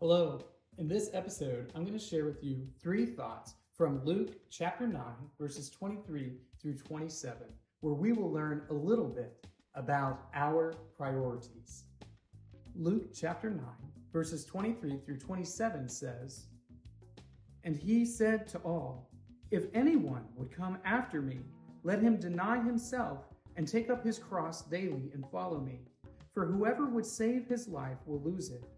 Hello. 0.00 0.38
In 0.76 0.86
this 0.86 1.10
episode, 1.12 1.72
I'm 1.74 1.82
going 1.82 1.98
to 1.98 2.04
share 2.04 2.24
with 2.24 2.44
you 2.44 2.68
three 2.80 3.04
thoughts 3.04 3.54
from 3.76 4.04
Luke 4.04 4.36
chapter 4.48 4.86
9, 4.86 5.02
verses 5.40 5.70
23 5.70 6.34
through 6.62 6.76
27, 6.76 7.38
where 7.80 7.94
we 7.94 8.12
will 8.12 8.30
learn 8.30 8.62
a 8.70 8.74
little 8.74 9.08
bit 9.08 9.44
about 9.74 10.28
our 10.34 10.72
priorities. 10.96 11.82
Luke 12.76 13.12
chapter 13.12 13.50
9, 13.50 13.60
verses 14.12 14.44
23 14.44 14.98
through 15.04 15.18
27 15.18 15.88
says, 15.88 16.46
And 17.64 17.76
he 17.76 18.04
said 18.04 18.46
to 18.50 18.58
all, 18.58 19.10
If 19.50 19.64
anyone 19.74 20.26
would 20.36 20.52
come 20.52 20.78
after 20.84 21.20
me, 21.20 21.40
let 21.82 22.00
him 22.00 22.20
deny 22.20 22.62
himself 22.62 23.24
and 23.56 23.66
take 23.66 23.90
up 23.90 24.04
his 24.04 24.20
cross 24.20 24.62
daily 24.62 25.10
and 25.12 25.28
follow 25.32 25.58
me. 25.58 25.80
For 26.32 26.46
whoever 26.46 26.86
would 26.86 27.04
save 27.04 27.48
his 27.48 27.66
life 27.66 27.98
will 28.06 28.22
lose 28.22 28.50
it 28.50 28.77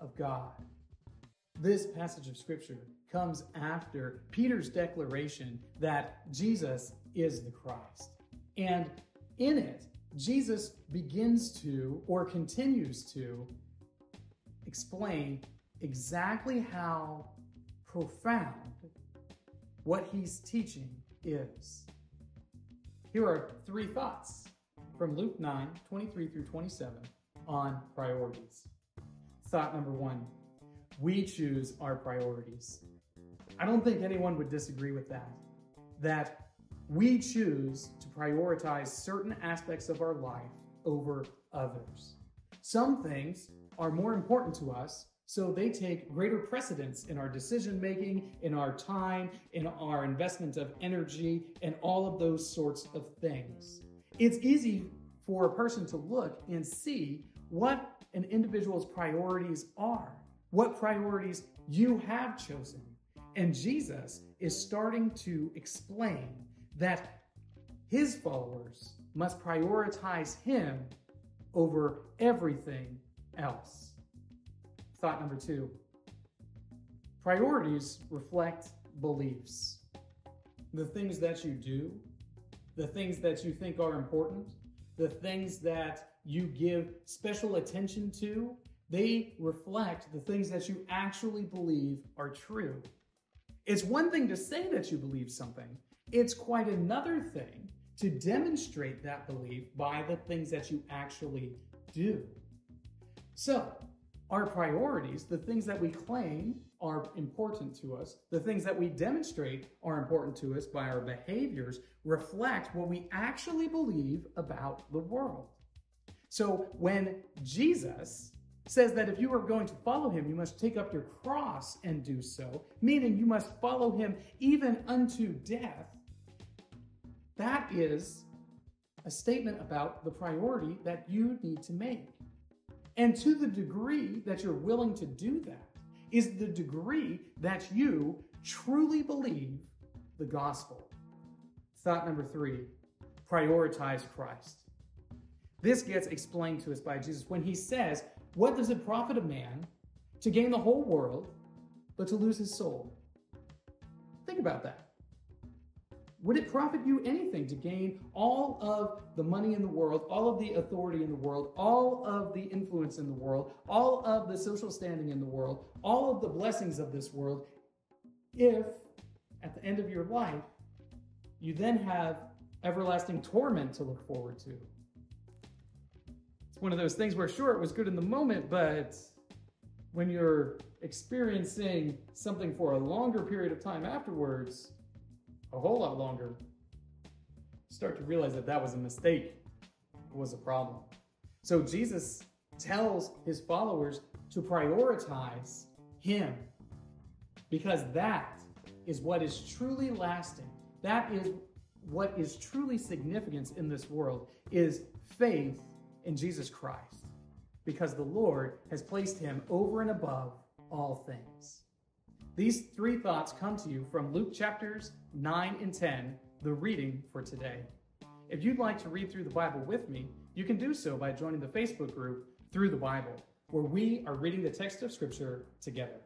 of 0.00 0.16
God. 0.16 0.52
This 1.58 1.86
passage 1.86 2.28
of 2.28 2.36
scripture 2.36 2.78
comes 3.10 3.44
after 3.54 4.22
Peter's 4.30 4.68
declaration 4.68 5.58
that 5.80 6.30
Jesus 6.32 6.92
is 7.14 7.42
the 7.42 7.50
Christ. 7.50 8.10
And 8.56 8.86
in 9.38 9.58
it, 9.58 9.86
Jesus 10.16 10.70
begins 10.92 11.52
to 11.62 12.02
or 12.06 12.24
continues 12.24 13.04
to 13.12 13.46
explain 14.66 15.40
exactly 15.80 16.60
how 16.60 17.30
profound 17.86 18.54
what 19.84 20.08
he's 20.12 20.40
teaching 20.40 20.90
is. 21.24 21.84
Here 23.12 23.24
are 23.24 23.56
three 23.64 23.86
thoughts 23.86 24.44
from 24.98 25.16
Luke 25.16 25.38
9 25.38 25.68
23 25.88 26.28
through 26.28 26.44
27 26.44 26.94
on 27.46 27.80
priorities. 27.94 28.66
Thought 29.48 29.74
number 29.74 29.92
one 29.92 30.26
we 30.98 31.22
choose 31.24 31.74
our 31.80 31.94
priorities. 31.94 32.80
I 33.60 33.66
don't 33.66 33.84
think 33.84 34.02
anyone 34.02 34.36
would 34.38 34.50
disagree 34.50 34.92
with 34.92 35.08
that. 35.10 35.30
That 36.00 36.48
we 36.88 37.18
choose 37.18 37.90
to 38.00 38.06
prioritize 38.08 38.88
certain 38.88 39.36
aspects 39.42 39.88
of 39.88 40.00
our 40.00 40.14
life 40.14 40.50
over 40.84 41.24
others. 41.52 42.16
Some 42.62 43.02
things 43.02 43.50
are 43.78 43.90
more 43.90 44.14
important 44.14 44.54
to 44.56 44.70
us, 44.70 45.06
so 45.26 45.52
they 45.52 45.68
take 45.68 46.12
greater 46.12 46.38
precedence 46.38 47.04
in 47.04 47.18
our 47.18 47.28
decision 47.28 47.80
making, 47.80 48.36
in 48.42 48.54
our 48.54 48.76
time, 48.76 49.30
in 49.52 49.66
our 49.66 50.04
investment 50.04 50.56
of 50.56 50.72
energy, 50.80 51.44
and 51.62 51.74
all 51.82 52.06
of 52.06 52.18
those 52.18 52.54
sorts 52.54 52.88
of 52.94 53.06
things. 53.20 53.82
It's 54.18 54.38
easy 54.38 54.90
for 55.26 55.46
a 55.46 55.54
person 55.54 55.86
to 55.86 55.96
look 55.96 56.42
and 56.48 56.66
see 56.66 57.24
what 57.48 58.02
an 58.14 58.24
individual's 58.24 58.86
priorities 58.86 59.66
are, 59.76 60.12
what 60.50 60.78
priorities 60.78 61.44
you 61.68 61.98
have 62.06 62.38
chosen. 62.38 62.80
And 63.34 63.54
Jesus 63.54 64.22
is 64.40 64.58
starting 64.58 65.10
to 65.10 65.50
explain 65.54 66.28
that 66.78 67.22
his 67.90 68.16
followers 68.16 68.94
must 69.14 69.40
prioritize 69.40 70.42
him 70.42 70.78
over 71.54 72.02
everything 72.18 72.98
else. 73.36 73.92
Thought 75.00 75.20
number 75.20 75.36
two 75.36 75.70
priorities 77.22 77.98
reflect 78.08 78.68
beliefs. 79.00 79.78
The 80.72 80.84
things 80.84 81.18
that 81.18 81.44
you 81.44 81.52
do, 81.52 81.90
the 82.76 82.86
things 82.86 83.18
that 83.18 83.44
you 83.44 83.52
think 83.52 83.80
are 83.80 83.94
important, 83.94 84.46
the 84.96 85.08
things 85.08 85.58
that 85.58 86.10
you 86.24 86.46
give 86.46 86.94
special 87.04 87.56
attention 87.56 88.10
to, 88.10 88.56
they 88.88 89.34
reflect 89.38 90.12
the 90.12 90.20
things 90.20 90.50
that 90.50 90.68
you 90.68 90.84
actually 90.88 91.44
believe 91.44 91.98
are 92.16 92.30
true. 92.30 92.82
It's 93.66 93.82
one 93.84 94.10
thing 94.10 94.28
to 94.28 94.36
say 94.36 94.68
that 94.70 94.90
you 94.92 94.98
believe 94.98 95.30
something, 95.30 95.76
it's 96.12 96.34
quite 96.34 96.68
another 96.68 97.20
thing 97.20 97.68
to 97.98 98.10
demonstrate 98.10 99.02
that 99.02 99.26
belief 99.26 99.64
by 99.76 100.04
the 100.08 100.16
things 100.16 100.50
that 100.50 100.70
you 100.70 100.82
actually 100.90 101.52
do. 101.92 102.22
So, 103.34 103.72
our 104.30 104.46
priorities, 104.46 105.24
the 105.24 105.38
things 105.38 105.64
that 105.66 105.80
we 105.80 105.88
claim 105.88 106.56
are 106.80 107.10
important 107.16 107.74
to 107.80 107.94
us, 107.94 108.16
the 108.30 108.40
things 108.40 108.64
that 108.64 108.78
we 108.78 108.88
demonstrate 108.88 109.68
are 109.82 109.98
important 109.98 110.36
to 110.36 110.54
us 110.54 110.66
by 110.66 110.88
our 110.88 111.00
behaviors, 111.00 111.80
reflect 112.04 112.74
what 112.74 112.88
we 112.88 113.08
actually 113.12 113.68
believe 113.68 114.26
about 114.36 114.90
the 114.92 114.98
world. 114.98 115.46
So 116.28 116.66
when 116.72 117.22
Jesus 117.42 118.32
says 118.68 118.92
that 118.94 119.08
if 119.08 119.20
you 119.20 119.32
are 119.32 119.38
going 119.38 119.66
to 119.66 119.74
follow 119.84 120.10
him, 120.10 120.28
you 120.28 120.34
must 120.34 120.58
take 120.58 120.76
up 120.76 120.92
your 120.92 121.02
cross 121.02 121.78
and 121.84 122.04
do 122.04 122.20
so, 122.20 122.64
meaning 122.82 123.16
you 123.16 123.26
must 123.26 123.50
follow 123.60 123.96
him 123.96 124.16
even 124.40 124.78
unto 124.88 125.32
death, 125.44 125.86
that 127.36 127.68
is 127.72 128.24
a 129.04 129.10
statement 129.10 129.60
about 129.60 130.04
the 130.04 130.10
priority 130.10 130.78
that 130.84 131.04
you 131.08 131.38
need 131.42 131.62
to 131.62 131.72
make. 131.72 132.08
And 132.96 133.14
to 133.16 133.34
the 133.34 133.46
degree 133.46 134.20
that 134.24 134.42
you're 134.42 134.54
willing 134.54 134.94
to 134.94 135.06
do 135.06 135.40
that 135.46 135.68
is 136.10 136.38
the 136.38 136.46
degree 136.46 137.20
that 137.40 137.66
you 137.72 138.24
truly 138.42 139.02
believe 139.02 139.58
the 140.18 140.24
gospel. 140.24 140.88
Thought 141.84 142.06
number 142.06 142.24
three 142.24 142.60
prioritize 143.30 144.02
Christ. 144.14 144.62
This 145.62 145.82
gets 145.82 146.06
explained 146.06 146.60
to 146.60 146.72
us 146.72 146.80
by 146.80 146.98
Jesus 146.98 147.24
when 147.28 147.42
he 147.42 147.54
says, 147.54 148.04
What 148.34 148.56
does 148.56 148.70
it 148.70 148.84
profit 148.86 149.18
a 149.18 149.22
man 149.22 149.66
to 150.20 150.30
gain 150.30 150.50
the 150.50 150.58
whole 150.58 150.82
world, 150.82 151.28
but 151.96 152.06
to 152.08 152.16
lose 152.16 152.38
his 152.38 152.56
soul? 152.56 152.92
Think 154.26 154.38
about 154.38 154.62
that. 154.62 154.85
Would 156.26 156.36
it 156.36 156.50
profit 156.50 156.80
you 156.84 157.00
anything 157.04 157.46
to 157.46 157.54
gain 157.54 158.00
all 158.12 158.58
of 158.60 159.04
the 159.14 159.22
money 159.22 159.54
in 159.54 159.62
the 159.62 159.68
world, 159.68 160.06
all 160.10 160.28
of 160.28 160.40
the 160.40 160.54
authority 160.54 161.04
in 161.04 161.08
the 161.08 161.14
world, 161.14 161.52
all 161.56 162.04
of 162.04 162.34
the 162.34 162.40
influence 162.40 162.98
in 162.98 163.06
the 163.06 163.14
world, 163.14 163.52
all 163.68 164.04
of 164.04 164.28
the 164.28 164.36
social 164.36 164.72
standing 164.72 165.10
in 165.10 165.20
the 165.20 165.26
world, 165.26 165.66
all 165.84 166.12
of 166.12 166.20
the 166.20 166.28
blessings 166.28 166.80
of 166.80 166.90
this 166.90 167.12
world, 167.12 167.46
if 168.34 168.66
at 169.44 169.54
the 169.54 169.64
end 169.64 169.78
of 169.78 169.88
your 169.88 170.02
life 170.06 170.42
you 171.38 171.54
then 171.54 171.78
have 171.78 172.16
everlasting 172.64 173.22
torment 173.22 173.72
to 173.74 173.84
look 173.84 174.04
forward 174.04 174.36
to? 174.40 174.50
it's 176.48 176.60
one 176.60 176.72
of 176.72 176.78
those 176.78 176.94
things 176.94 177.14
where, 177.14 177.28
sure, 177.28 177.52
it 177.52 177.60
was 177.60 177.70
good 177.70 177.86
in 177.86 177.94
the 177.94 178.02
moment, 178.02 178.50
but 178.50 178.96
when 179.92 180.10
you're 180.10 180.58
experiencing 180.82 181.98
something 182.14 182.52
for 182.52 182.72
a 182.72 182.78
longer 182.78 183.22
period 183.22 183.52
of 183.52 183.62
time 183.62 183.84
afterwards, 183.84 184.72
a 185.52 185.58
whole 185.58 185.80
lot 185.80 185.98
longer, 185.98 186.34
start 187.70 187.96
to 187.98 188.04
realize 188.04 188.34
that 188.34 188.46
that 188.46 188.60
was 188.60 188.74
a 188.74 188.78
mistake, 188.78 189.34
it 189.94 190.16
was 190.16 190.32
a 190.32 190.36
problem. 190.36 190.78
So 191.42 191.62
Jesus 191.62 192.22
tells 192.58 193.12
his 193.24 193.40
followers 193.40 194.00
to 194.30 194.42
prioritize 194.42 195.66
him 196.00 196.34
because 197.50 197.84
that 197.92 198.42
is 198.86 199.00
what 199.00 199.22
is 199.22 199.40
truly 199.40 199.90
lasting. 199.90 200.50
That 200.82 201.12
is 201.12 201.28
what 201.90 202.12
is 202.16 202.36
truly 202.36 202.78
significance 202.78 203.52
in 203.52 203.68
this 203.68 203.88
world 203.88 204.28
is 204.50 204.82
faith 205.18 205.60
in 206.04 206.16
Jesus 206.16 206.48
Christ 206.48 207.06
because 207.64 207.94
the 207.94 208.02
Lord 208.02 208.58
has 208.70 208.82
placed 208.82 209.18
him 209.18 209.42
over 209.48 209.82
and 209.82 209.90
above 209.90 210.32
all 210.70 211.04
things. 211.06 211.62
These 212.36 212.66
three 212.76 212.98
thoughts 212.98 213.32
come 213.32 213.56
to 213.56 213.70
you 213.70 213.86
from 213.90 214.12
Luke 214.12 214.34
chapters 214.34 214.92
9 215.14 215.56
and 215.62 215.72
10, 215.72 216.14
the 216.42 216.52
reading 216.52 217.02
for 217.10 217.22
today. 217.22 217.60
If 218.28 218.44
you'd 218.44 218.58
like 218.58 218.78
to 218.82 218.90
read 218.90 219.10
through 219.10 219.24
the 219.24 219.30
Bible 219.30 219.60
with 219.60 219.88
me, 219.88 220.10
you 220.34 220.44
can 220.44 220.58
do 220.58 220.74
so 220.74 220.98
by 220.98 221.12
joining 221.12 221.40
the 221.40 221.46
Facebook 221.46 221.94
group 221.94 222.26
Through 222.52 222.68
the 222.68 222.76
Bible, 222.76 223.24
where 223.46 223.64
we 223.64 224.04
are 224.06 224.16
reading 224.16 224.42
the 224.42 224.50
text 224.50 224.82
of 224.82 224.92
Scripture 224.92 225.46
together. 225.62 226.00